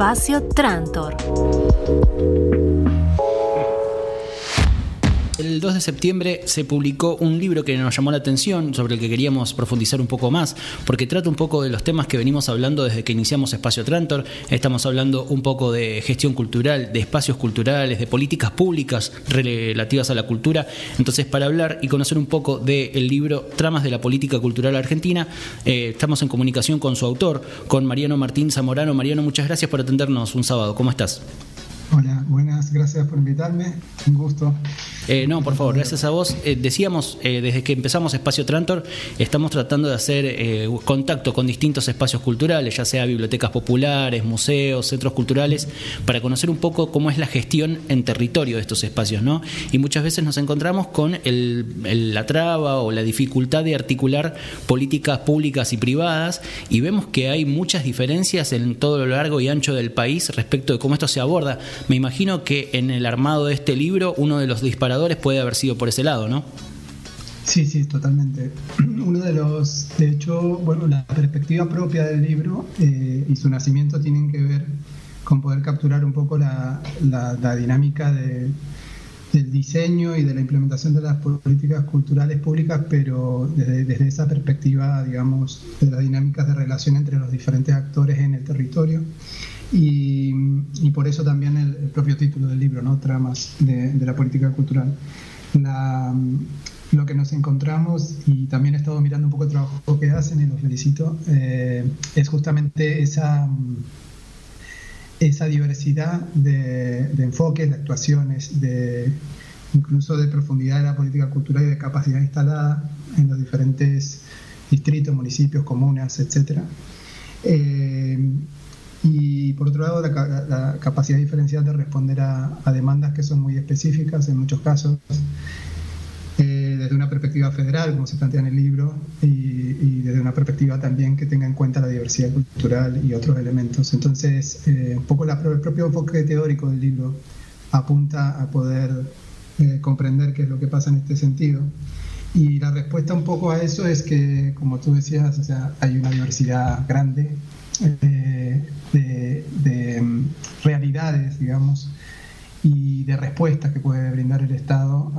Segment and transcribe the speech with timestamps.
[0.00, 1.14] Espacio Trantor.
[5.40, 9.00] El 2 de septiembre se publicó un libro que nos llamó la atención, sobre el
[9.00, 12.50] que queríamos profundizar un poco más, porque trata un poco de los temas que venimos
[12.50, 14.24] hablando desde que iniciamos Espacio Trantor.
[14.50, 20.14] Estamos hablando un poco de gestión cultural, de espacios culturales, de políticas públicas relativas a
[20.14, 20.66] la cultura.
[20.98, 25.26] Entonces, para hablar y conocer un poco del libro Tramas de la Política Cultural Argentina,
[25.64, 28.92] eh, estamos en comunicación con su autor, con Mariano Martín Zamorano.
[28.92, 30.74] Mariano, muchas gracias por atendernos un sábado.
[30.74, 31.22] ¿Cómo estás?
[31.92, 33.74] Hola, buenas, gracias por invitarme,
[34.06, 34.54] un gusto.
[35.08, 36.36] Eh, no, por favor, gracias a vos.
[36.44, 38.84] Eh, decíamos, eh, desde que empezamos Espacio Trantor,
[39.18, 45.14] estamos tratando de hacer contacto con distintos espacios culturales, ya sea bibliotecas populares, museos, centros
[45.14, 45.66] culturales,
[46.04, 49.42] para conocer un poco cómo es la gestión en territorio de estos espacios, ¿no?
[49.72, 55.72] Y muchas veces nos encontramos con la traba o la dificultad de articular políticas públicas
[55.72, 59.90] y privadas, y vemos que hay muchas diferencias en todo lo largo y ancho del
[59.90, 61.58] país respecto de cómo esto se aborda.
[61.88, 65.54] Me imagino que en el armado de este libro uno de los disparadores puede haber
[65.54, 66.44] sido por ese lado, ¿no?
[67.44, 68.52] Sí, sí, totalmente.
[68.78, 74.00] Uno de los, de hecho, bueno, la perspectiva propia del libro eh, y su nacimiento
[74.00, 74.66] tienen que ver
[75.24, 76.80] con poder capturar un poco la,
[77.58, 78.52] dinámica del
[79.32, 85.02] diseño y de la implementación de las políticas culturales públicas, pero desde, desde, esa perspectiva,
[85.02, 89.02] digamos, de las dinámicas de relación entre los diferentes actores en el territorio.
[89.72, 90.32] Y,
[90.92, 92.98] por eso también el, propio título del libro, ¿no?
[92.98, 94.96] Tramas de, la política cultural.
[96.92, 100.40] lo que nos encontramos, y también he estado mirando un poco el trabajo que hacen
[100.40, 103.48] y los felicito, eh, es justamente esa,
[105.20, 109.12] esa diversidad de, enfoques, de actuaciones, de,
[109.72, 114.22] incluso de profundidad de la política cultural y de capacidad instalada en los diferentes
[114.68, 116.60] distritos, municipios, comunas, etc.
[119.02, 124.28] Y por otro lado, la, capacidad diferencial de responder a, demandas que son muy específicas
[124.28, 124.98] en muchos casos,
[126.38, 130.80] eh, desde una perspectiva federal, como se plantea en el libro, y, desde una perspectiva
[130.80, 133.92] también que tenga en cuenta la diversidad cultural y otros elementos.
[133.94, 137.14] Entonces, eh, un poco el propio enfoque teórico del libro
[137.70, 138.90] apunta a poder
[139.58, 141.60] eh, comprender qué es lo que pasa en este sentido.
[142.34, 145.98] Y la respuesta un poco a eso es que, como tú decías, o sea, hay
[145.98, 147.30] una diversidad grande
[147.80, 148.62] de,
[150.02, 150.24] mm,
[150.64, 151.90] realidades, digamos,
[152.62, 155.12] y de respuestas que puede brindar el Estado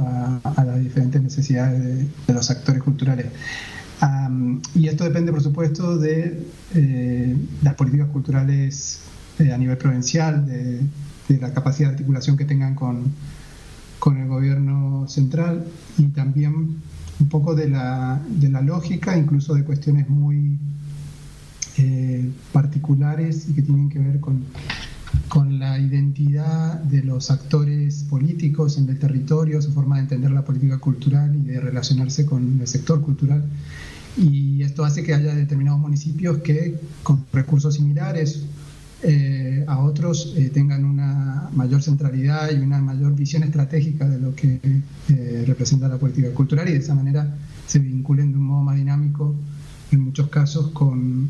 [0.44, 3.28] a, las diferentes necesidades de, los actores culturales.
[4.76, 6.46] y esto depende, por supuesto, de
[6.76, 9.02] eh, las políticas culturales
[9.40, 10.82] eh, a nivel provincial, de,
[11.40, 13.06] la capacidad de articulación que tengan con,
[14.00, 15.66] con el gobierno central
[15.98, 16.82] y también
[17.22, 20.58] un poco de la, de la lógica, incluso de cuestiones muy
[21.78, 24.44] eh, particulares y que tienen que ver con,
[25.30, 30.44] con la identidad de los actores políticos en el territorio, su forma de entender la
[30.44, 33.46] política cultural y de relacionarse con el sector cultural.
[34.18, 38.44] Y esto hace que haya determinados municipios que con recursos similares
[39.04, 44.36] eh, a otros eh, tengan una mayor centralidad y una mayor visión estratégica de lo
[44.36, 44.60] que
[45.48, 47.34] representa la política cultural y de esa manera
[47.66, 49.34] se vinculen de un modo más dinámico
[49.92, 51.30] en muchos casos con,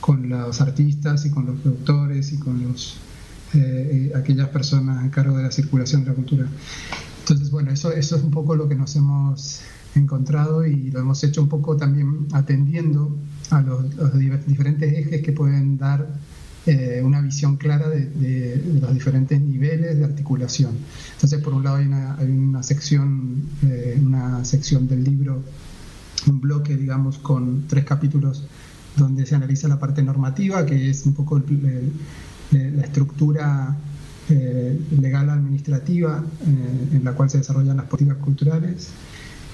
[0.00, 2.96] con los artistas y con los productores y con los,
[3.54, 6.46] eh, eh, aquellas personas a cargo de la circulación de la cultura.
[7.20, 9.60] Entonces, bueno, eso, eso es un poco lo que nos hemos
[9.94, 13.16] encontrado y lo hemos hecho un poco también atendiendo
[13.50, 13.84] a los,
[14.46, 16.08] diferentes ejes que pueden dar
[16.66, 20.72] eh, una visión clara de, los diferentes niveles de articulación.
[21.14, 23.44] Entonces, por un lado hay una, hay una sección,
[24.00, 25.42] una sección del libro,
[26.28, 28.44] un bloque, digamos, con tres capítulos
[28.96, 31.40] donde se analiza la parte normativa, que es un poco
[32.50, 33.76] la estructura
[34.28, 38.90] eh, legal administrativa eh, en la cual se desarrollan las políticas culturales.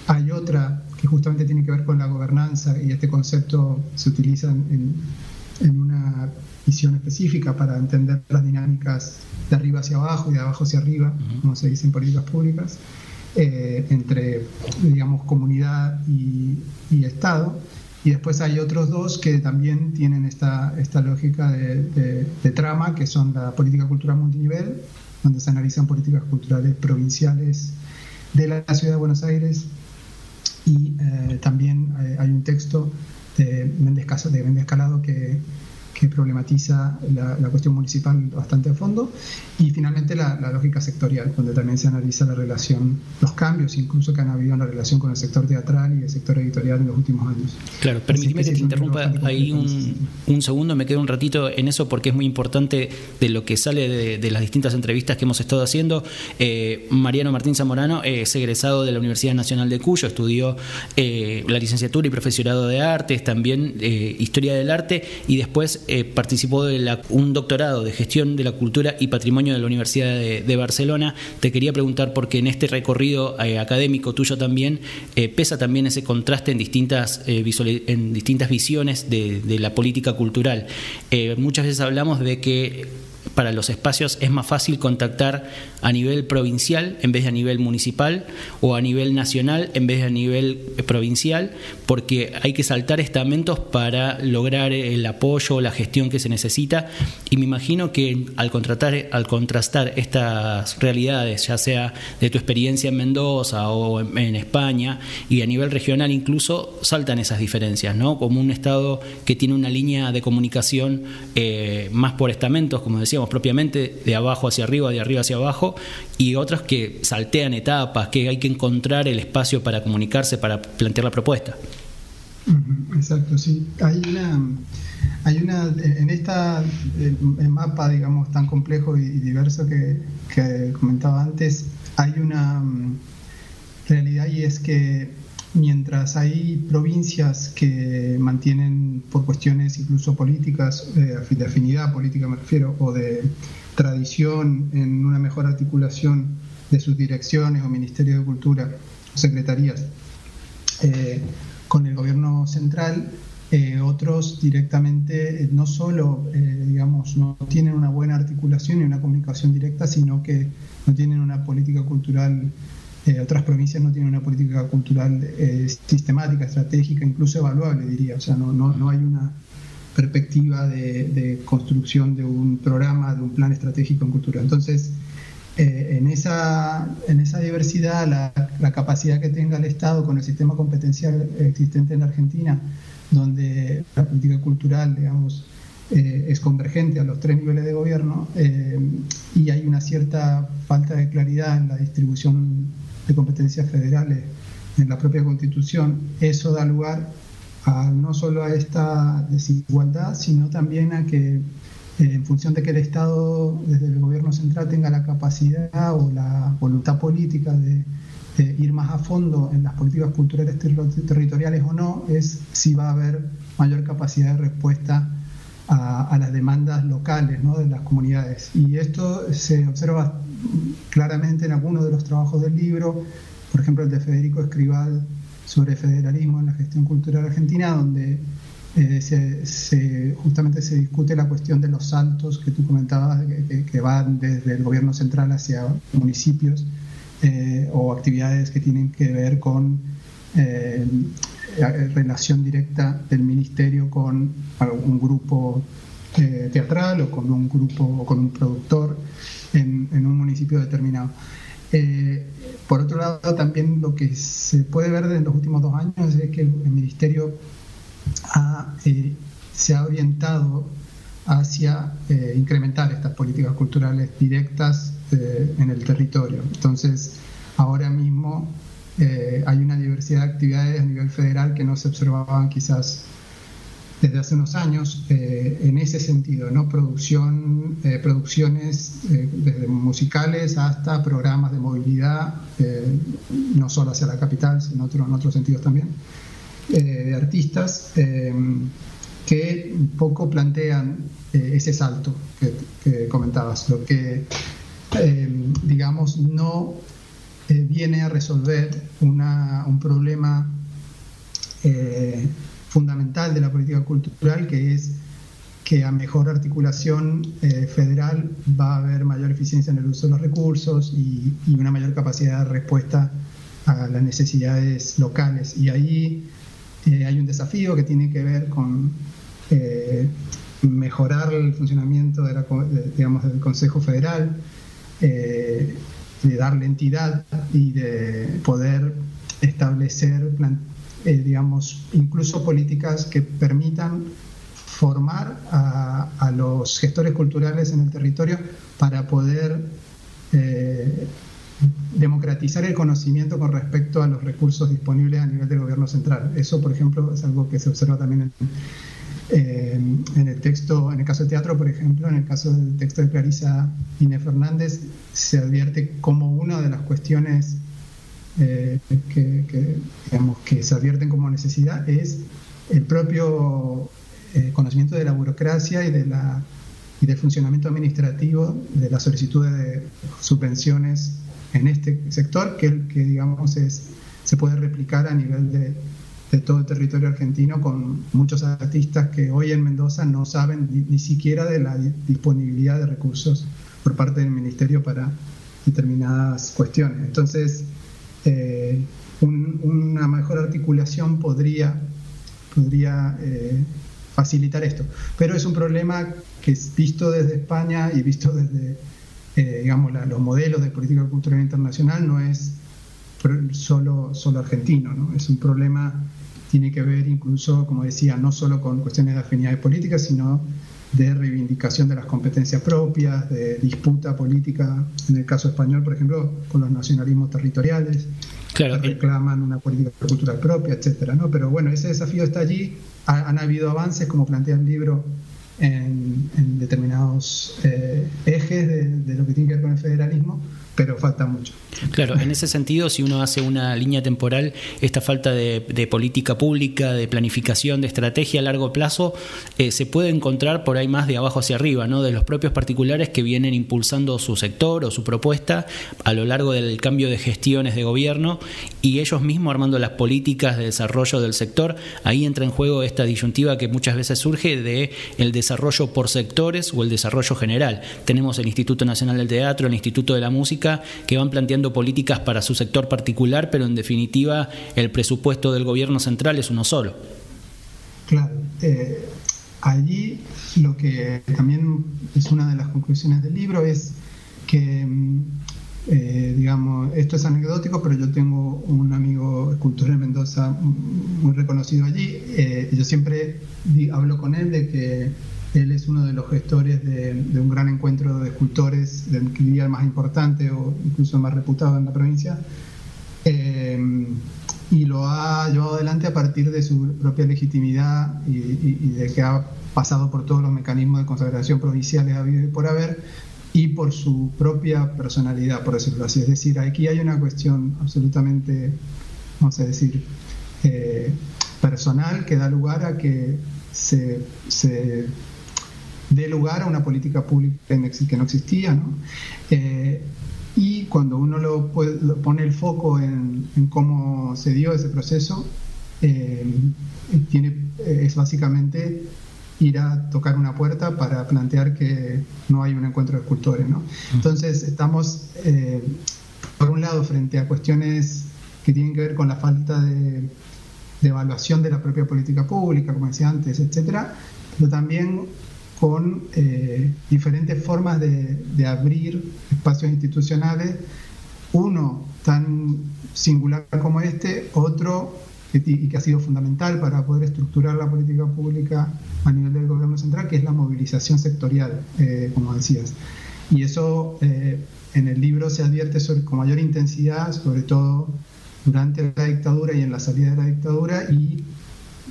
[0.07, 4.51] Hay otra que justamente tiene que ver con la gobernanza y este concepto se utiliza
[4.51, 4.95] en,
[5.71, 6.29] una
[6.67, 9.17] visión específica para entender las dinámicas
[9.49, 12.77] de arriba hacia abajo y de abajo hacia arriba, como se dice en políticas públicas,
[13.35, 14.47] eh, entre,
[14.83, 16.59] digamos, comunidad y,
[16.91, 17.59] y Estado.
[18.07, 23.35] Y después hay otros dos que también tienen esta, esta lógica de, trama, que son
[23.35, 24.81] la política cultural multinivel,
[25.25, 27.73] donde se analizan políticas culturales provinciales
[28.33, 29.67] de la ciudad de Buenos Aires.
[30.65, 32.93] Y eh, también eh, hay un texto
[33.39, 35.41] de Méndez, de Calado que,
[35.99, 39.11] que problematiza la, cuestión municipal bastante a fondo,
[39.59, 44.21] y finalmente la, lógica sectorial, donde también se analiza la relación, los cambios incluso que
[44.21, 46.97] han habido en la relación con el sector teatral y el sector editorial en los
[46.97, 47.57] últimos años.
[47.81, 49.53] Claro, permíteme que, te interrumpa ahí
[50.27, 52.91] un, segundo, me quedo un ratito en eso porque es muy importante
[53.21, 56.05] de lo que sale de, las distintas entrevistas que hemos estado haciendo.
[56.39, 60.57] Eh, Mariano Martín Zamorano es egresado de la Universidad Nacional de Cuyo, estudió
[60.97, 66.05] eh, la licenciatura y profesorado de artes, también eh, historia del arte y después eh,
[66.05, 70.57] participó de un doctorado de gestión de la cultura y patrimonio de la Universidad de,
[70.57, 71.15] Barcelona.
[71.41, 74.81] Te quería preguntar porque en este recorrido eh, académico tuyo también
[75.17, 80.67] eh, pesa también ese contraste en distintas, en distintas visiones de, de, la política cultural.
[81.37, 82.87] muchas veces hablamos de que
[83.37, 85.51] para los espacios es más fácil contactar
[85.83, 88.25] a nivel provincial en vez de a nivel municipal
[88.63, 90.57] o a nivel nacional en vez de a nivel
[90.87, 91.53] provincial,
[91.85, 96.89] porque hay que saltar estamentos para lograr el apoyo o la gestión que se necesita.
[97.29, 102.89] Y me imagino que al, contratar, al contrastar estas realidades, ya sea de tu experiencia
[102.89, 104.99] en Mendoza o en, España
[105.29, 108.19] y a nivel regional incluso, saltan esas diferencias, ¿no?
[108.19, 111.03] Como un Estado que tiene una línea de comunicación
[111.35, 115.75] eh, más por estamentos, como propiamente, de abajo hacia arriba, de arriba hacia abajo,
[116.19, 121.05] y otras que saltean etapas, que hay que encontrar el espacio para comunicarse, para plantear
[121.05, 121.57] la propuesta.
[122.95, 123.67] Exacto, sí.
[123.83, 124.41] Hay una,
[125.25, 126.63] hay una en esta
[127.49, 130.01] mapa, digamos, tan complejo y, diverso que,
[130.33, 132.99] que, comentaba antes, hay una mm,
[133.89, 135.11] realidad y es que
[135.57, 142.77] mientras hay provincias que mantienen por cuestiones incluso políticas, eh, de afinidad política me refiero,
[142.79, 143.23] o de
[143.75, 146.37] tradición en una mejor articulación
[146.71, 148.71] de sus direcciones o ministerios de cultura
[149.15, 149.87] o secretarías
[150.83, 151.21] eh,
[151.69, 153.11] con el gobierno central,
[153.51, 159.87] eh, otros directamente no solo, digamos, no tienen una buena articulación y una comunicación directa,
[159.87, 160.49] sino que
[160.87, 162.51] no tienen una política cultural
[163.13, 168.17] eh, otras provincias no tienen una política cultural eh, sistemática, estratégica, incluso evaluable, diría.
[168.17, 169.33] O sea, no, no, no hay una
[169.95, 174.41] perspectiva de, construcción de un programa, de un plan estratégico en cultura.
[174.41, 174.91] Entonces,
[175.57, 180.25] eh, en, esa, en esa diversidad, la, la, capacidad que tenga el Estado con el
[180.25, 182.61] sistema competencial existente en Argentina,
[183.11, 185.47] donde la política cultural, digamos,
[185.89, 188.27] es convergente a los tres niveles de gobierno
[189.37, 192.67] y hay una cierta falta de claridad en la distribución
[193.07, 194.25] de competencias federales
[194.79, 197.09] en la propia Constitución, eso da lugar
[197.65, 201.43] a, no solo a esta desigualdad, sino también a que eh,
[201.99, 206.55] en función de que el Estado, desde el gobierno central, tenga la capacidad o la
[206.61, 207.85] voluntad política de,
[208.39, 212.93] ir más a fondo en las políticas culturales territoriales o no, es si va a
[212.93, 215.09] haber mayor capacidad de respuesta
[215.69, 218.51] a, las demandas locales de las comunidades.
[218.55, 220.21] Y esto se observa
[220.91, 223.05] claramente en algunos de los trabajos del libro,
[223.53, 225.07] por ejemplo el de Federico Escribal
[225.45, 228.19] sobre federalismo en la gestión cultural argentina, donde
[228.77, 233.23] eh, justamente se discute la cuestión de los saltos que tú comentabas,
[233.71, 236.67] que, van desde el gobierno central hacia municipios,
[237.23, 239.81] eh, o actividades que tienen que ver con
[240.37, 240.87] eh,
[241.95, 245.63] relación directa del ministerio con un grupo
[246.53, 248.97] teatral o con un grupo o con un productor
[249.53, 251.11] en, un municipio determinado.
[251.73, 252.27] Eh,
[252.69, 256.31] por otro lado, también lo que se puede ver en los últimos dos años es
[256.31, 257.35] que el, Ministerio
[258.85, 259.15] eh,
[259.53, 260.67] se ha orientado
[261.27, 266.43] hacia eh, incrementar estas políticas culturales directas en el territorio.
[266.53, 267.13] Entonces,
[267.57, 268.49] ahora mismo
[268.99, 273.05] hay una diversidad de actividades a nivel federal que no se observaban quizás
[274.01, 276.69] desde hace unos años eh, en ese sentido, ¿no?
[276.69, 282.35] Producción, eh, producciones eh, desde musicales hasta programas de movilidad,
[283.55, 285.89] no solo hacia la capital, sino en otros sentidos también,
[286.69, 287.93] de artistas
[289.27, 290.97] que poco plantean
[291.33, 294.25] ese salto que, comentabas, lo que,
[295.65, 296.75] digamos, no
[297.49, 300.47] viene a resolver un problema
[302.69, 304.93] fundamental de la política cultural, que es
[305.67, 310.13] que a mejor articulación eh, federal va a haber mayor eficiencia en el uso de
[310.13, 313.11] los recursos y, una mayor capacidad de respuesta
[313.67, 315.57] a las necesidades locales.
[315.57, 316.29] Y ahí
[316.87, 318.93] eh, hay un desafío que tiene que ver con
[319.51, 320.07] eh,
[320.63, 322.45] mejorar el funcionamiento del
[323.41, 324.37] Consejo Federal,
[326.23, 328.95] de darle entidad y de poder
[329.41, 330.31] establecer
[331.05, 334.05] eh, digamos, incluso políticas que permitan
[334.55, 338.39] formar a, los gestores culturales en el territorio
[338.79, 339.65] para poder
[340.33, 341.07] eh,
[341.95, 346.33] democratizar el conocimiento con respecto a los recursos disponibles a nivel del gobierno central.
[346.37, 348.33] Eso, por ejemplo, es algo que se observa también en,
[349.31, 349.81] eh,
[350.17, 353.03] en el texto, en el caso del teatro, por ejemplo, en el caso del texto
[353.03, 353.69] de Clarisa
[353.99, 354.81] Inés Fernández,
[355.13, 357.57] se advierte como una de las cuestiones
[358.39, 358.79] eh,
[359.13, 362.19] que, digamos, que se advierten como necesidad es
[362.71, 363.89] el propio
[364.35, 366.45] eh, conocimiento de la burocracia y, de la,
[367.01, 369.83] y del funcionamiento administrativo de las solicitudes de
[370.21, 371.15] subvenciones
[371.53, 373.89] en este sector, que, que digamos es,
[374.23, 375.75] se puede replicar a nivel de,
[376.37, 380.99] de todo el territorio argentino con muchos artistas que hoy en Mendoza no saben ni,
[380.99, 383.47] siquiera de la disponibilidad de recursos
[383.83, 385.11] por parte del ministerio para
[385.65, 387.07] determinadas cuestiones.
[387.07, 387.65] Entonces,
[388.25, 388.81] eh,
[389.23, 391.81] una mejor articulación podría,
[392.55, 393.65] podría eh,
[394.15, 394.85] facilitar esto.
[395.17, 396.07] Pero es un problema
[396.43, 398.77] que es visto desde España y visto desde,
[399.37, 402.53] eh, digamos, los modelos de política cultural internacional no es
[403.53, 405.13] solo, solo argentino, ¿no?
[405.15, 406.07] es un problema
[406.51, 410.41] tiene que ver incluso, como decía, no solo con cuestiones de afinidades políticas, sino
[410.93, 416.33] de reivindicación de las competencias propias, de disputa política, en el caso español, por ejemplo,
[416.49, 418.07] con los nacionalismos territoriales,
[418.55, 421.31] que reclaman una política cultural propia, etcétera, ¿no?
[421.31, 425.05] Pero bueno, ese desafío está allí, han habido avances, como plantea el libro,
[425.59, 430.41] en, determinados eh, ejes de, lo que tiene que ver con el federalismo,
[430.77, 431.53] pero falta mucho.
[431.91, 436.93] Claro, en ese sentido, si uno hace una línea temporal, esta falta de, política pública,
[436.93, 439.15] de planificación, de estrategia a largo plazo,
[439.59, 442.03] eh, se puede encontrar por ahí más de abajo hacia arriba, ¿no?
[442.03, 445.67] de los propios particulares que vienen impulsando su sector o su propuesta
[446.05, 448.39] a lo largo del cambio de gestiones de gobierno
[448.83, 451.77] y ellos mismos armando las políticas de desarrollo del sector.
[452.05, 456.73] Ahí entra en juego esta disyuntiva que muchas veces surge de el desarrollo por sectores
[456.75, 457.83] o el desarrollo general.
[458.05, 460.66] Tenemos el Instituto Nacional del Teatro, el Instituto de la Música,
[461.07, 465.99] que van planteando políticas para su sector particular, pero en definitiva el presupuesto del gobierno
[466.01, 466.95] central es uno solo.
[468.07, 468.35] Claro.
[468.63, 469.05] Eh,
[469.61, 470.21] allí
[470.61, 473.93] lo que también es una de las conclusiones del libro es
[474.47, 475.21] que, mm,
[475.89, 481.85] eh, digamos, esto es anecdótico, pero yo tengo un amigo escultor en Mendoza muy reconocido
[481.85, 482.23] allí.
[482.37, 483.39] Eh, yo siempre
[483.93, 485.11] hablo con él de que
[485.63, 489.71] él es uno de los gestores de, un gran encuentro de escultores, del diría el
[489.71, 492.39] más importante o incluso el más reputado en la provincia.
[493.25, 494.07] Eh,
[494.71, 498.41] y lo ha llevado adelante a partir de su propia legitimidad y,
[498.91, 499.45] de que ha
[499.75, 502.17] pasado por todos los mecanismos de consagración provinciales
[502.53, 503.03] por haber
[503.53, 506.21] y por su propia personalidad, por decirlo así.
[506.21, 508.73] Es decir, aquí hay una cuestión absolutamente,
[509.41, 510.05] vamos a decir,
[510.65, 511.13] eh,
[511.61, 513.39] personal que da lugar a que
[513.73, 514.21] se
[516.11, 518.75] dé lugar a una política pública que no existía.
[518.75, 518.95] ¿no?
[519.51, 520.03] Eh,
[520.57, 525.47] y cuando uno lo, pone el foco en, cómo se dio ese proceso,
[526.03, 526.45] eh,
[527.31, 529.05] tiene, es básicamente
[529.61, 533.69] ir a tocar una puerta para plantear que no hay un encuentro de escultores.
[533.69, 533.83] ¿no?
[534.15, 535.83] Entonces estamos, eh,
[536.59, 538.25] por un lado, frente a cuestiones
[538.65, 540.29] que tienen que ver con la falta de,
[541.01, 544.15] de evaluación de la propia política pública, como decía antes, etcétera,
[544.59, 545.27] pero también
[545.81, 550.77] con eh, diferentes formas de, abrir espacios institucionales,
[551.53, 552.79] uno tan
[553.13, 555.15] singular como este, otro
[555.53, 558.93] y que ha sido fundamental para poder estructurar la política pública
[559.25, 562.93] a nivel del gobierno central, que es la movilización sectorial, eh, como decías.
[563.51, 564.59] Y eso eh,
[564.93, 568.09] en el libro se advierte con mayor intensidad, sobre todo
[568.67, 571.45] durante la dictadura y en la salida de la dictadura, y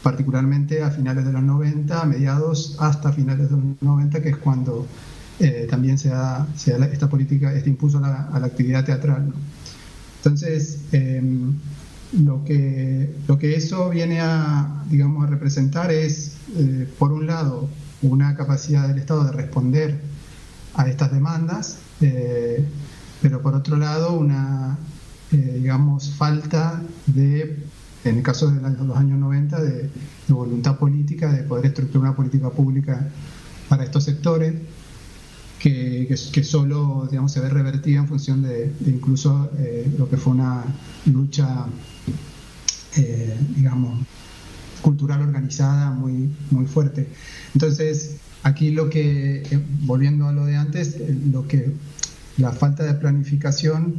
[0.05, 4.37] particularmente a finales de los 90, a mediados hasta finales de los 90, que es
[4.37, 4.85] cuando
[5.39, 6.47] eh, también se da,
[6.91, 9.33] esta política, este impulso a la, actividad teatral.
[10.17, 11.55] Entonces, em,
[12.23, 17.67] lo, que, lo que eso viene a, digamos, a representar es, eh, por un lado,
[18.03, 20.01] una capacidad del Estado de responder
[20.75, 22.63] a estas demandas, eh,
[23.23, 24.77] pero por otro lado, una,
[25.31, 27.64] digamos, falta de
[28.05, 29.89] en el caso de los años 90, de,
[30.27, 33.09] voluntad política, de poder estructurar una política pública
[33.67, 34.53] para estos sectores,
[35.59, 40.33] que, que, solo digamos, se ve revertida en función de, incluso eh, lo que fue
[40.33, 40.63] una
[41.05, 41.65] lucha,
[42.95, 44.05] eh, digamos,
[44.83, 47.07] cultural organizada muy, muy fuerte.
[47.55, 50.97] Entonces, aquí lo que, eh, volviendo a lo de antes,
[51.31, 51.71] lo que
[52.37, 53.95] la falta de planificación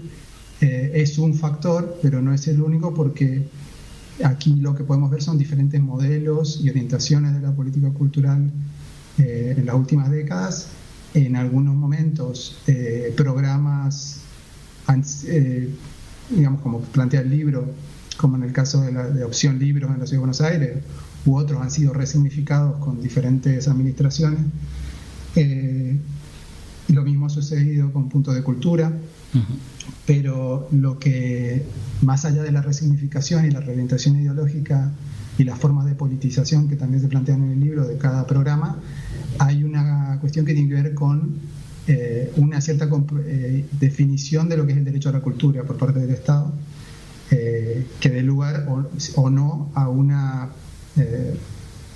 [0.61, 3.47] es un factor, pero no es el único porque
[4.25, 8.51] aquí lo que podemos ver son diferentes modelos y orientaciones de la política cultural
[9.19, 10.69] eh, en las últimas décadas.
[11.15, 14.21] En algunos momentos, eh, programas,
[16.31, 17.67] digamos, como plantea el libro,
[18.17, 20.79] como en el caso de, la, Opción Libros en la Ciudad de Buenos Aires,
[21.25, 24.41] u otros han sido resignificados con diferentes administraciones.
[26.89, 28.93] lo mismo ha sucedido con Punto de Cultura
[30.07, 31.65] pero lo que,
[32.03, 34.93] más allá de la resignificación y la reorientación ideológica
[35.39, 38.79] y las formas de politización que también se plantean en el libro de cada programa,
[39.39, 41.41] hay una cuestión que tiene que ver con
[41.89, 42.89] eh, una cierta
[43.27, 46.53] eh, definición de lo que es el derecho a la cultura por parte del Estado,
[47.31, 48.67] eh, que dé lugar
[49.15, 50.51] o, no a una,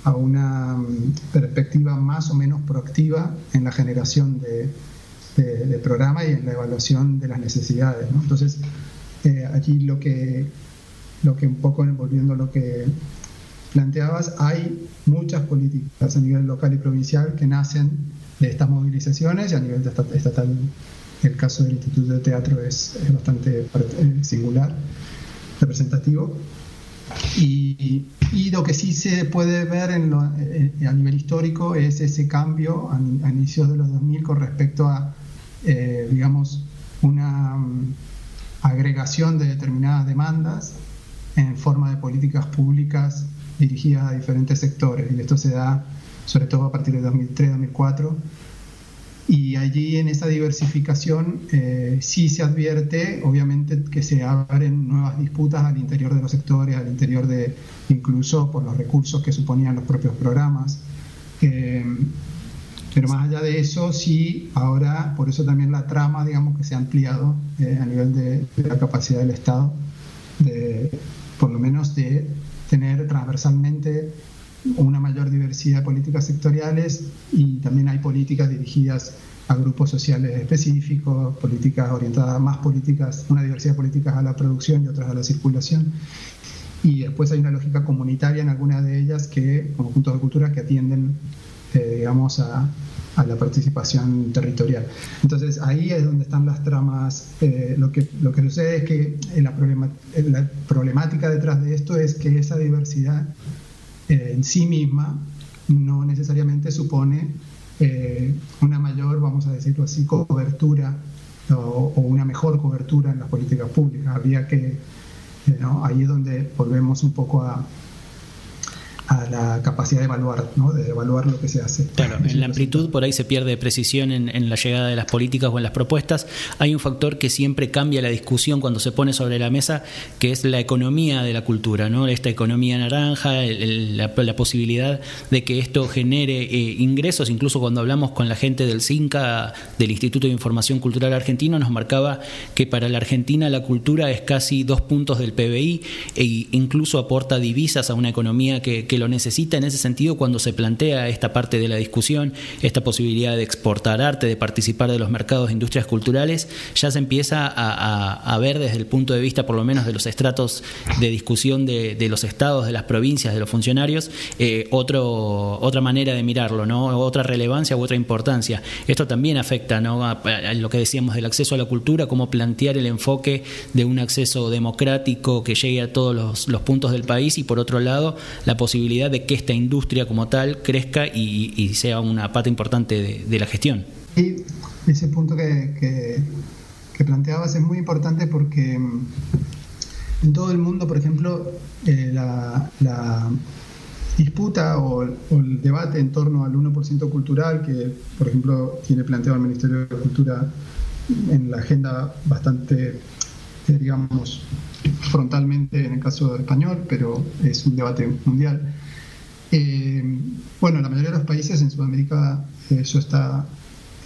[0.03, 4.69] a una mm, perspectiva más o menos proactiva en la generación de
[5.37, 8.07] de, programa y en la evaluación de las necesidades.
[8.13, 8.59] Entonces,
[9.23, 10.45] eh, aquí lo que,
[11.23, 12.85] lo que un poco, volviendo a lo que
[13.73, 17.89] planteabas, hay muchas políticas a nivel local y provincial que nacen
[18.39, 19.83] de estas movilizaciones y a nivel
[20.13, 20.47] estatal
[21.23, 24.75] el caso del Instituto de Teatro es, bastante eh, singular,
[25.59, 26.35] representativo.
[27.37, 28.05] Y,
[28.51, 32.97] lo que sí se puede ver en eh, a nivel histórico es ese cambio a,
[32.97, 35.13] a, inicios de los 2000 con respecto a
[35.65, 36.65] eh, digamos,
[37.01, 37.93] una mm,
[38.61, 40.73] agregación de determinadas demandas
[41.35, 43.25] en forma de políticas públicas
[43.59, 45.11] dirigidas a diferentes sectores.
[45.11, 45.85] Y esto se da
[46.25, 48.15] sobre todo a partir de 2003-2004.
[49.27, 55.63] Y allí en esa diversificación eh, sí se advierte, obviamente, que se abren nuevas disputas
[55.63, 57.55] al interior de los sectores, al interior de,
[57.89, 60.79] incluso por los recursos que suponían los propios programas.
[61.41, 61.85] Eh,
[62.93, 66.75] pero más allá de eso, sí, ahora, por eso también la trama, digamos, que se
[66.75, 69.73] ha ampliado eh, a nivel de, la capacidad del Estado,
[70.39, 70.91] de,
[71.39, 72.27] por lo menos de
[72.69, 74.13] tener transversalmente
[74.77, 79.15] una mayor diversidad de políticas sectoriales y también hay políticas dirigidas
[79.47, 84.83] a grupos sociales específicos, políticas orientadas más políticas, una diversidad de políticas a la producción
[84.83, 85.91] y otras a la circulación.
[86.83, 90.51] Y después hay una lógica comunitaria en algunas de ellas que, como puntos de cultura,
[90.51, 91.15] que atienden
[91.73, 92.69] eh, digamos, a,
[93.27, 94.87] la participación territorial.
[95.21, 97.31] Entonces ahí es donde están las tramas.
[97.41, 99.53] Eh, lo, que, lo que sucede es que la,
[100.27, 103.27] la problemática detrás de esto es que esa diversidad
[104.09, 105.19] eh, en sí misma
[105.67, 107.35] no necesariamente supone
[108.61, 110.95] una mayor, vamos a decirlo así, cobertura
[111.49, 114.15] o, una mejor cobertura en las políticas públicas.
[114.15, 114.77] Había que,
[115.83, 117.65] ahí es donde volvemos un poco a,
[119.11, 120.71] a la capacidad de evaluar, ¿no?
[120.71, 121.85] de evaluar lo que se hace.
[121.95, 125.49] Claro, en la amplitud por ahí se pierde precisión en, la llegada de las políticas
[125.51, 126.27] o en las propuestas.
[126.59, 129.83] Hay un factor que siempre cambia la discusión cuando se pone sobre la mesa,
[130.17, 132.07] que es la economía de la cultura, ¿no?
[132.07, 138.29] esta economía naranja, la, posibilidad de que esto genere eh, ingresos, incluso cuando hablamos con
[138.29, 142.21] la gente del CINCA, del Instituto de Información Cultural Argentino, nos marcaba
[142.55, 145.81] que para la Argentina la cultura es casi dos puntos del PBI
[146.15, 150.37] e incluso aporta divisas a una economía que, que lo necesita en ese sentido cuando
[150.37, 154.99] se plantea esta parte de la discusión, esta posibilidad de exportar arte, de participar de
[154.99, 159.45] los mercados de industrias culturales, ya se empieza a, ver desde el punto de vista
[159.45, 160.63] por lo menos de los estratos
[160.99, 166.13] de discusión de, los estados, de las provincias, de los funcionarios, eh, otro, otra manera
[166.13, 166.87] de mirarlo, ¿no?
[166.99, 168.61] otra relevancia u otra importancia.
[168.87, 170.05] Esto también afecta ¿no?
[170.05, 170.21] a,
[170.53, 174.49] lo que decíamos del acceso a la cultura, cómo plantear el enfoque de un acceso
[174.51, 178.57] democrático que llegue a todos los, los puntos del país y por otro lado la
[178.57, 183.45] posibilidad de que esta industria como tal crezca y, sea una pata importante de, la
[183.45, 183.85] gestión.
[184.15, 184.37] Y
[184.87, 189.07] ese punto que, que, planteabas es muy importante porque mm,
[190.23, 191.51] en todo el mundo, por ejemplo,
[191.85, 193.29] eh, la,
[194.17, 199.43] disputa o, el debate en torno al 1% cultural, que por ejemplo tiene planteado el
[199.43, 200.45] Ministerio de Cultura
[201.29, 202.99] en la agenda bastante,
[203.67, 204.43] eh, digamos,
[205.01, 208.73] frontalmente en el caso español, pero es un debate mundial.
[209.51, 210.01] Eh,
[210.61, 213.45] bueno, en la mayoría de los países en Sudamérica eh, eso está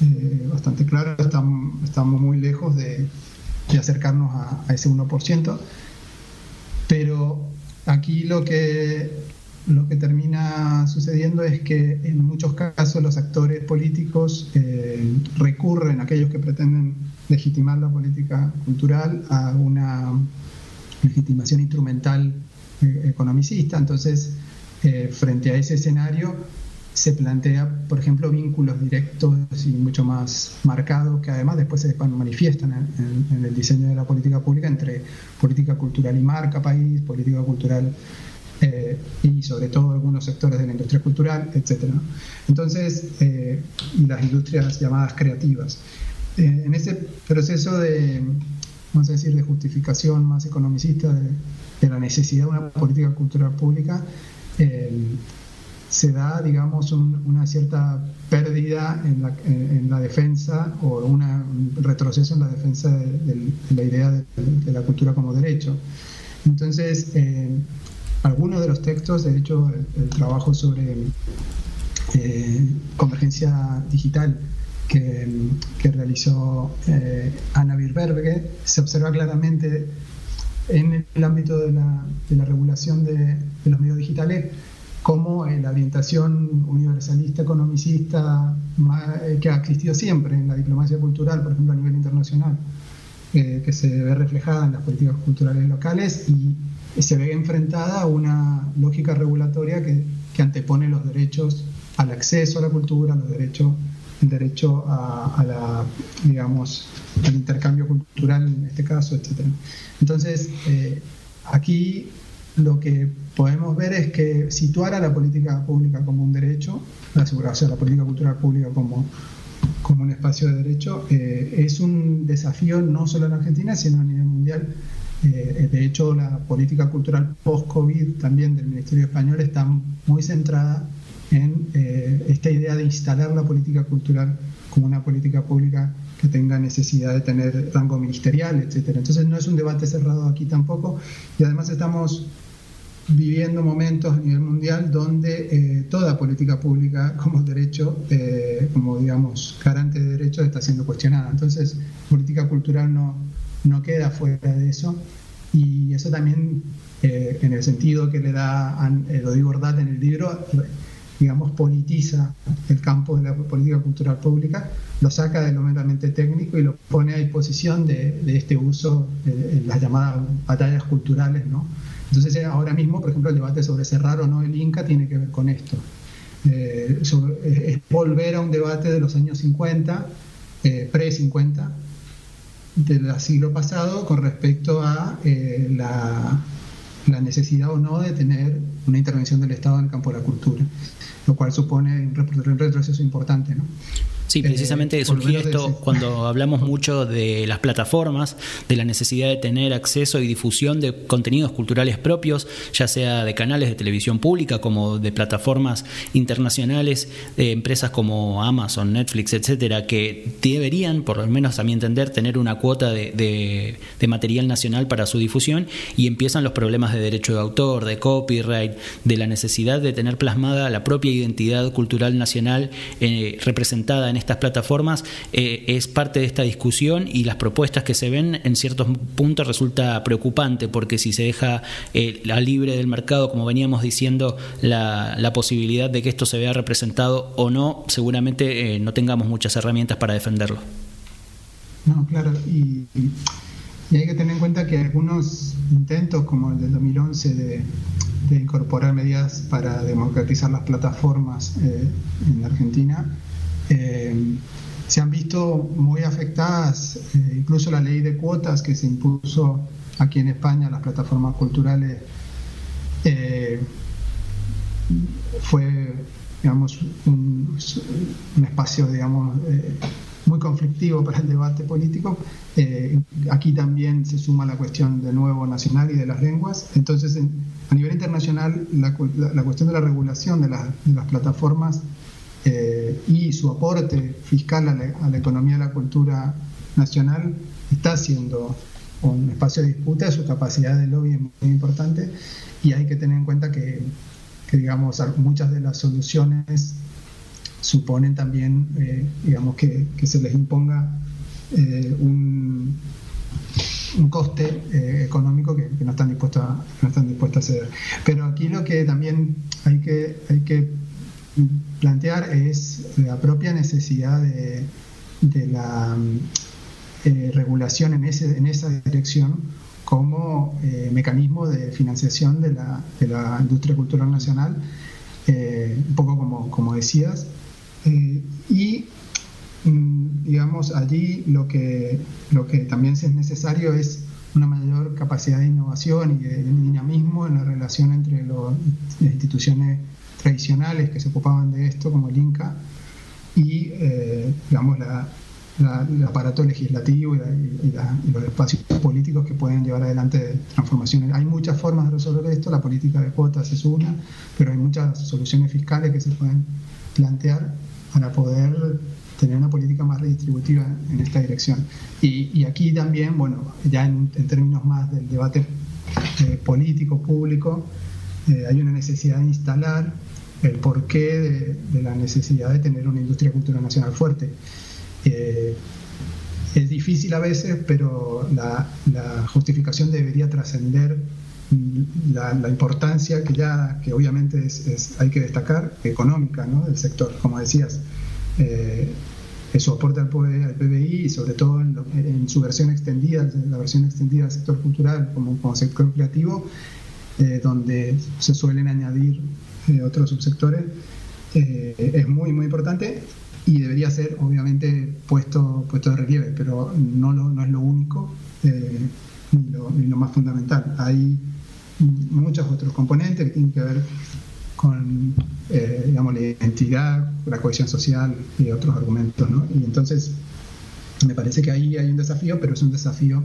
[0.01, 3.07] eh, bastante claro, estamos, muy lejos de,
[3.77, 5.59] acercarnos a, ese 1%,
[6.87, 7.49] pero
[7.85, 9.11] aquí lo que,
[9.67, 14.51] lo que termina sucediendo es que en muchos casos los actores políticos
[15.37, 16.95] recurren, aquellos que pretenden
[17.27, 20.13] legitimar la política cultural, a una
[21.05, 22.33] legitimación instrumental
[22.81, 24.33] economicista, entonces
[24.83, 26.35] eh, frente a ese escenario,
[26.93, 32.87] se plantea, por ejemplo, vínculos directos y mucho más marcados que además después se manifiestan
[33.31, 35.01] en, el diseño de la política pública entre
[35.41, 37.93] política cultural y marca país, política cultural
[38.61, 41.83] eh, y sobre todo algunos sectores de la industria cultural, etc.
[42.47, 43.59] Entonces, eh,
[44.07, 45.79] las industrias llamadas creativas.
[46.37, 46.95] Eh, en ese
[47.27, 48.21] proceso de,
[48.95, 54.03] vamos a decir, de justificación más economicista de, la necesidad de una política cultural pública,
[55.89, 62.39] se da, digamos, una cierta pérdida en la, en, la, defensa o un retroceso en
[62.41, 65.75] la defensa de, la idea de, la cultura como derecho.
[66.45, 67.49] Entonces, eh,
[68.23, 70.95] algunos de los textos, de hecho, el, trabajo sobre
[72.13, 74.39] eh, convergencia digital
[74.87, 79.87] que, realizó eh, Ana Birberge, se observa claramente
[80.67, 82.05] en el ámbito de la,
[82.45, 84.51] regulación de, los medios digitales
[85.01, 88.57] como la orientación universalista, economicista,
[89.23, 92.57] eh, que ha existido siempre en la diplomacia cultural, por ejemplo, a nivel internacional,
[93.33, 96.55] eh, que se ve reflejada en las políticas culturales locales y
[97.01, 100.03] se ve enfrentada a una lógica regulatoria que,
[100.37, 101.63] antepone los derechos
[101.95, 103.73] al acceso a la cultura, los derechos
[104.29, 105.83] derecho a, la,
[106.23, 106.87] digamos,
[107.23, 109.41] al intercambio cultural en este caso, etc.
[110.01, 111.01] Entonces, eh,
[111.45, 112.09] aquí
[112.57, 116.81] lo que podemos ver es que situar a la política pública como un derecho,
[117.13, 119.05] la, o sea, la política cultural pública como,
[119.81, 124.03] como un espacio de derecho, eh, es un desafío no solo en Argentina, sino a
[124.03, 124.67] nivel mundial.
[125.23, 129.67] Eh, de hecho, la política cultural post-COVID también del Ministerio Español está
[130.05, 130.87] muy centrada
[131.35, 134.37] en eh, esta idea de instalar la política cultural
[134.69, 138.99] como una política pública que tenga necesidad de tener rango ministerial, etcétera.
[138.99, 140.99] Entonces no es un debate cerrado aquí tampoco
[141.37, 142.27] y además estamos
[143.07, 149.59] viviendo momentos a nivel mundial donde eh, toda política pública como derecho, eh, como digamos
[149.63, 151.29] garante de derechos está siendo cuestionada.
[151.29, 151.77] Entonces
[152.09, 153.17] política cultural no,
[153.65, 154.95] no queda fuera de eso
[155.53, 156.63] y eso también
[157.03, 158.89] en el sentido que le da a
[159.23, 160.39] Rodrigo Ordat en el libro
[161.19, 162.33] digamos, politiza
[162.69, 164.69] el campo de la política cultural pública,
[165.01, 169.67] lo saca de lo meramente técnico y lo pone a disposición de, este uso en
[169.67, 171.65] las llamadas batallas culturales, ¿no?
[172.11, 175.17] Entonces ahora mismo, por ejemplo, el debate sobre cerrar o no el Inca tiene que
[175.17, 175.77] ver con esto.
[176.49, 180.07] Eh, es volver a un debate de los años 50,
[180.63, 181.69] eh, pre-50,
[182.75, 186.43] del siglo pasado con respecto a eh, la,
[187.07, 190.23] la necesidad o no de tener una intervención del Estado en el campo de la
[190.23, 190.63] cultura,
[191.27, 193.55] lo cual supone un retroceso importante.
[193.55, 193.63] ¿no?
[194.35, 198.35] Sí, precisamente eh, surgió esto cuando hablamos mucho de las plataformas,
[198.67, 203.33] de la necesidad de tener acceso y difusión de contenidos culturales propios, ya sea de
[203.33, 210.33] canales de televisión pública como de plataformas internacionales, de empresas como Amazon, Netflix, etcétera, que
[210.41, 215.05] deberían, por lo menos a mi entender, tener una cuota de, de material nacional para
[215.05, 218.73] su difusión y empiezan los problemas de derecho de autor, de copyright,
[219.05, 224.37] de la necesidad de tener plasmada la propia identidad cultural nacional eh, representada en estas
[224.37, 228.87] plataformas eh, es parte de esta discusión y las propuestas que se ven en ciertos
[229.15, 231.61] puntos resulta preocupante porque si se deja
[231.93, 236.39] eh, a libre del mercado, como veníamos diciendo, la, la, posibilidad de que esto se
[236.39, 240.57] vea representado o no, seguramente no tengamos muchas herramientas para defenderlo.
[241.85, 242.85] No, claro, y,
[243.91, 247.63] hay que tener en cuenta que algunos intentos, como el del 2011, de
[248.29, 251.87] de incorporar medidas para democratizar las plataformas eh,
[252.27, 253.05] en Argentina,
[253.69, 254.37] eh,
[254.87, 260.19] se han visto muy afectadas, eh, incluso la ley de cuotas que se impuso aquí
[260.19, 262.01] en España, las plataformas culturales,
[265.41, 265.93] fue
[266.41, 267.55] digamos, un,
[268.43, 269.35] espacio digamos,
[270.25, 272.17] muy conflictivo para el debate político.
[272.55, 272.99] Eh,
[273.31, 276.69] aquí también se suma la cuestión de nuevo nacional y de las lenguas.
[276.75, 277.17] Entonces,
[277.69, 278.95] a nivel internacional, la,
[279.33, 281.81] la, cuestión de la regulación de, de las plataformas
[282.47, 286.35] eh, y su aporte fiscal a la, economía de la cultura
[286.75, 287.33] nacional
[287.71, 288.55] está siendo
[289.01, 292.11] un espacio de disputa, su capacidad de lobby es muy importante
[292.63, 293.81] y hay que tener en cuenta que,
[294.51, 296.75] digamos, muchas de las soluciones
[297.61, 300.99] suponen también, eh, digamos, que, se les imponga
[301.51, 302.77] eh, un,
[303.97, 304.61] un, coste
[305.03, 307.69] económico que, no están dispuestos a, no están dispuestos a ceder.
[308.05, 310.84] Pero aquí lo que también hay que, hay que
[311.79, 314.65] plantear es la propia necesidad de,
[315.51, 315.97] la
[317.33, 319.39] regulación en, ese, en esa dirección
[319.83, 320.59] como
[320.91, 324.55] mecanismo de financiación de la, de la industria cultural nacional
[325.27, 327.27] un poco como, como decías.
[328.49, 328.85] y
[329.63, 331.99] mm, digamos, allí lo que,
[332.31, 334.03] lo que también es necesario es
[334.35, 338.53] una mayor capacidad de innovación y de, dinamismo en la relación entre las
[339.01, 339.79] instituciones
[340.25, 342.55] tradicionales que se ocupaban de esto, como el INCA,
[343.35, 344.79] y eh, digamos,
[345.59, 351.13] el aparato legislativo y, los espacios políticos que pueden llevar adelante transformaciones.
[351.13, 353.93] Hay muchas formas de resolver esto, la política de cuotas es una,
[354.35, 356.43] pero hay muchas soluciones fiscales que se pueden
[356.95, 357.53] plantear
[357.93, 358.79] para poder
[359.19, 361.67] tener una política más redistributiva en esta dirección.
[362.01, 365.45] Y, aquí también, bueno, ya en, términos más del debate
[366.21, 367.63] eh, políco, público,
[368.27, 369.93] eh, hay una necesidad de instalar
[370.47, 374.29] el porqué de, la necesidad de tener una industria cultural nacional fuerte.
[375.03, 375.55] Eh,
[376.55, 378.67] es difícil a veces, pero la,
[379.27, 380.97] justificación debería trascender
[382.13, 384.47] la, importancia que ya, que obviamente
[384.99, 386.65] hay que destacar, económica ¿no?
[386.65, 387.81] del sector, como decías
[388.37, 388.91] eh,
[389.59, 394.31] su aporte al, PBI y sobre todo en, su versión extendida, la versión extendida del
[394.31, 396.45] sector cultural como, como sector creativo,
[397.19, 399.21] eh, donde se suelen añadir
[399.67, 400.63] eh, otros subsectores,
[401.33, 403.03] eh, es muy, muy importante
[403.45, 408.11] y debería ser obviamente puesto, puesto de relieve, pero no, es lo único
[408.43, 410.75] ni lo, lo, más fundamental.
[410.77, 411.17] Hay
[411.79, 413.83] muchos otros componentes que tienen que ver
[414.55, 415.13] con
[415.49, 419.29] eh, digamos, la identidad, la cohesión social y otros argumentos.
[419.29, 419.45] ¿no?
[419.53, 420.11] Y entonces
[421.05, 423.23] me parece que ahí hay un desafío, pero es un desafío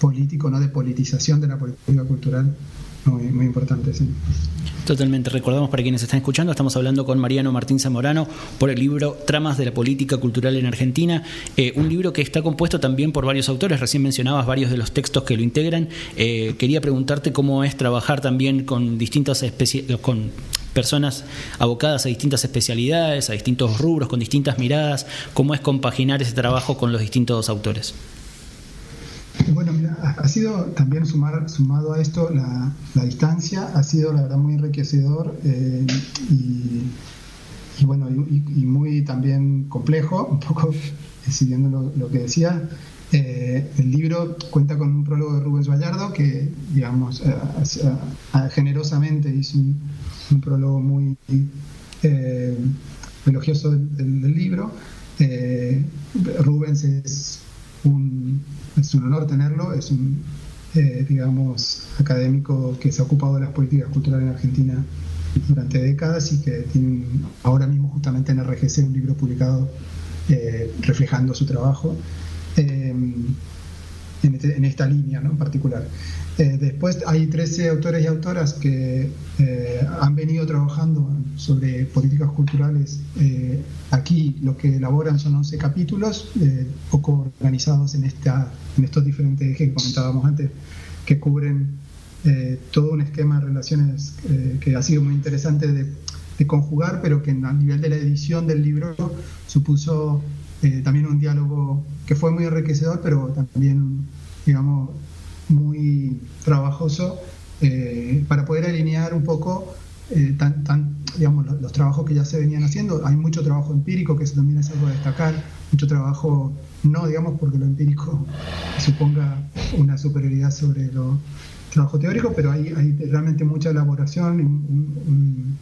[0.00, 2.56] político, no de politización de la política cultural
[3.04, 4.08] muy, muy importante, sí.
[4.84, 5.30] Totalmente.
[5.30, 8.26] Recordamos para quienes están escuchando, estamos hablando con Mariano Martín Zamorano
[8.58, 11.22] por el libro Tramas de la Política Cultural en Argentina,
[11.56, 13.78] eh, un libro que está compuesto también por varios autores.
[13.78, 15.88] Recién mencionabas varios de los textos que lo integran.
[16.16, 20.30] Eh, quería preguntarte cómo es trabajar también con distintas especies, con
[20.72, 21.24] personas
[21.60, 26.76] abocadas a distintas especialidades, a distintos rubros, con distintas miradas, cómo es compaginar ese trabajo
[26.76, 27.94] con los distintos autores.
[30.22, 32.72] Ha sido también sumado a esto la,
[33.04, 35.84] distancia, ha sido la verdad muy enriquecedor eh,
[36.30, 40.72] y, bueno, y, muy también complejo, un poco
[41.28, 42.68] siguiendo lo, que decía.
[43.10, 47.34] Eh, el libro cuenta con un prólogo de Rubens Vallardo que, digamos, eh,
[48.50, 51.16] generosamente hizo un, prólogo muy
[53.26, 54.70] elogioso del, libro.
[56.44, 57.40] Rubens es
[57.82, 58.40] un
[58.76, 60.22] es un honor tenerlo, es un,
[60.74, 64.84] eh, digamos, académico que se ha ocupado de las políticas culturales en Argentina
[65.48, 67.04] durante décadas y que tiene
[67.42, 69.68] ahora mismo justamente en RGC un libro publicado
[70.28, 71.96] eh, reflejando su trabajo.
[72.56, 72.94] Eh,
[74.22, 75.30] este, en, esta línea ¿no?
[75.30, 75.86] en particular.
[76.38, 83.00] Eh, después hay 13 autores y autoras que eh, han venido trabajando sobre políticas culturales.
[83.18, 86.32] Eh, aquí lo que elaboran son 11 capítulos,
[86.90, 90.50] poco organizados en, esta, en estos diferentes ejes que comentábamos antes,
[91.04, 91.82] que cubren
[92.70, 94.14] todo un esquema de relaciones
[94.60, 95.86] que ha sido muy interesante de,
[96.38, 98.94] de conjugar, pero que a nivel de la edición del libro
[99.48, 100.22] supuso
[100.62, 104.06] eh, también un diálogo que fue muy enriquecedor, pero también,
[104.46, 104.90] digamos,
[105.48, 107.18] muy trabajoso
[107.60, 109.74] eh, para poder alinear un poco
[110.10, 113.04] eh, tan, tan, digamos, los, trabajos que ya se venían haciendo.
[113.04, 115.34] Hay mucho trabajo empírico, que eso también es algo a destacar,
[115.72, 116.52] mucho trabajo,
[116.84, 118.24] no digamos porque lo empírico
[118.78, 119.38] suponga
[119.76, 121.18] una superioridad sobre lo
[121.72, 122.68] trabajo teórico, pero hay,
[123.10, 125.58] realmente mucha elaboración, un,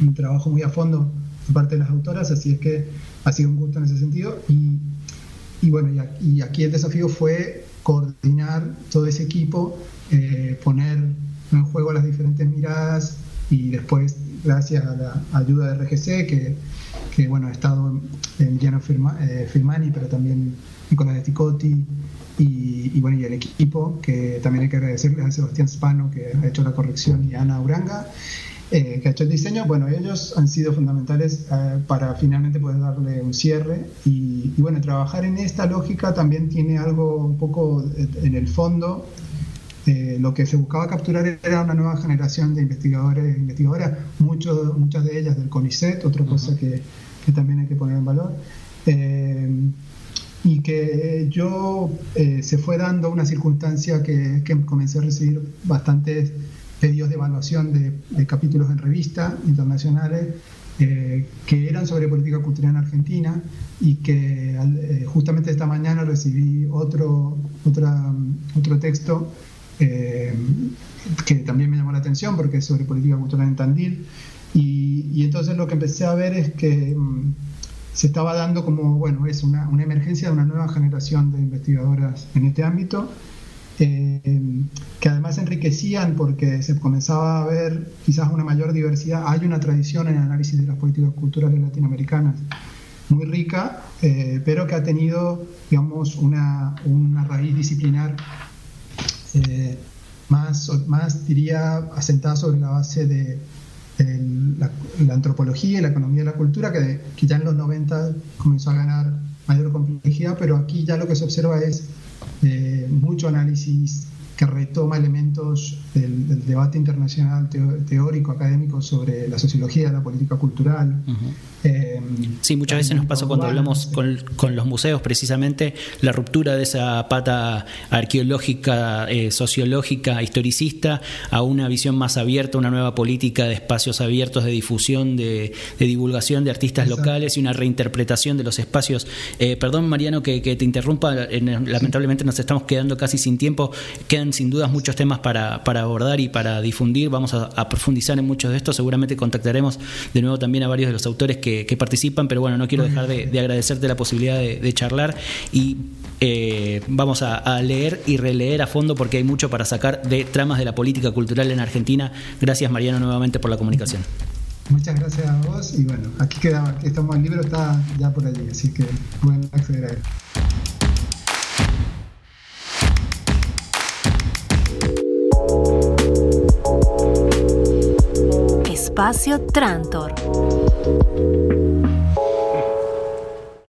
[0.00, 1.10] un trabajo muy a fondo
[1.52, 2.88] parte de las autoras, así es que
[3.24, 4.38] ha sido un gusto en ese sentido.
[4.48, 9.78] Y, bueno, y aquí, el desafío fue coordinar todo ese equipo,
[10.10, 10.98] eh, poner
[11.52, 13.16] en juego las diferentes miradas
[13.50, 16.56] y después, gracias a la ayuda de RGC, que,
[17.16, 18.00] que bueno, ha estado
[18.38, 18.80] en Llano
[19.20, 20.54] eh, Firmani, pero también
[20.90, 21.84] Nicolás de Ticotti
[22.38, 26.46] y, bueno, y el equipo, que también hay que agradecerle a Sebastián Spano, que ha
[26.46, 28.06] hecho la corrección, y a Ana Uranga.
[28.70, 32.78] Eh, que ha hecho el diseño, bueno, ellos han sido fundamentales eh, para finalmente poder
[32.80, 38.34] darle un cierre y, bueno, trabajar en esta lógica también tiene algo un poco en
[38.34, 39.06] el fondo.
[39.86, 44.76] Eh, lo que se buscaba capturar era una nueva generación de investigadores e investigadoras, muchos,
[44.76, 46.82] muchas de ellas del CONICET, otra cosa que,
[47.24, 48.34] que, también hay que poner en valor.
[50.44, 56.32] y que yo se fue dando una circunstancia que, que comencé a recibir bastantes
[56.80, 60.34] pedidos de evaluación de, capítulos en revistas internacionales
[60.78, 63.42] eh, que eran sobre política cultural en Argentina
[63.80, 68.14] y que eh, justamente esta mañana recibí otro, otra,
[68.56, 69.32] otro texto
[69.80, 70.34] eh,
[71.24, 74.06] que también me llamó la atención porque es sobre política cultural en Tandil.
[74.54, 77.34] Y, entonces lo que empecé a ver es que mm,
[77.92, 82.28] se estaba dando como, bueno, es una, una, emergencia de una nueva generación de investigadoras
[82.34, 83.10] en este ámbito,
[83.80, 84.64] eh,
[84.98, 89.24] que además enriquecían porque se comenzaba a ver quizás una mayor diversidad.
[89.26, 92.34] Hay una tradición en el análisis de las políticas culturales latinoamericanas
[93.08, 98.16] muy rica, eh, pero que ha tenido, digamos, una, una raíz disciplinar
[99.34, 99.78] eh,
[100.28, 103.38] más, más, diría, asentada sobre la base de,
[104.58, 104.70] la,
[105.14, 108.74] antropología y la economía de la cultura, que, que, ya en los 90 comenzó a
[108.74, 109.12] ganar
[109.46, 111.88] mayor complejidad, pero aquí ya lo que se observa es
[112.42, 119.92] eh, mucho análisis que retoma elementos del, debate internacional teórico, académico sobre la sociología de
[119.92, 121.02] la política cultural.
[121.64, 122.00] Eh,
[122.40, 126.62] sí, muchas veces nos pasa cuando hablamos con, con, los museos precisamente la ruptura de
[126.62, 133.54] esa pata arqueológica, eh, sociológica, historicista a una visión más abierta, una nueva política de
[133.54, 139.06] espacios abiertos de difusión, de, divulgación de artistas locales y una reinterpretación de los espacios.
[139.38, 143.72] Eh, perdón, Mariano, que, te interrumpa, lamentablemente nos estamos quedando casi sin tiempo.
[144.06, 147.08] Quedan sin dudas muchos temas para, abordar y para difundir.
[147.08, 148.76] Vamos a, profundizar en muchos de estos.
[148.76, 149.78] Seguramente contactaremos
[150.14, 153.06] de nuevo también a varios de los autores que, participan, pero bueno, no quiero dejar
[153.06, 155.16] de, agradecerte la posibilidad de, charlar
[155.52, 155.76] y
[156.20, 160.58] eh, vamos a, leer y releer a fondo porque hay mucho para sacar de tramas
[160.58, 162.12] de la política cultural en Argentina.
[162.40, 164.02] Gracias Mariano nuevamente por la comunicación.
[164.70, 168.26] Muchas gracias a vos y bueno, aquí queda, aquí estamos, el libro está ya por
[168.26, 168.84] allí, así que
[169.22, 169.98] pueden acceder a él.
[178.98, 180.12] Espacio Trantor.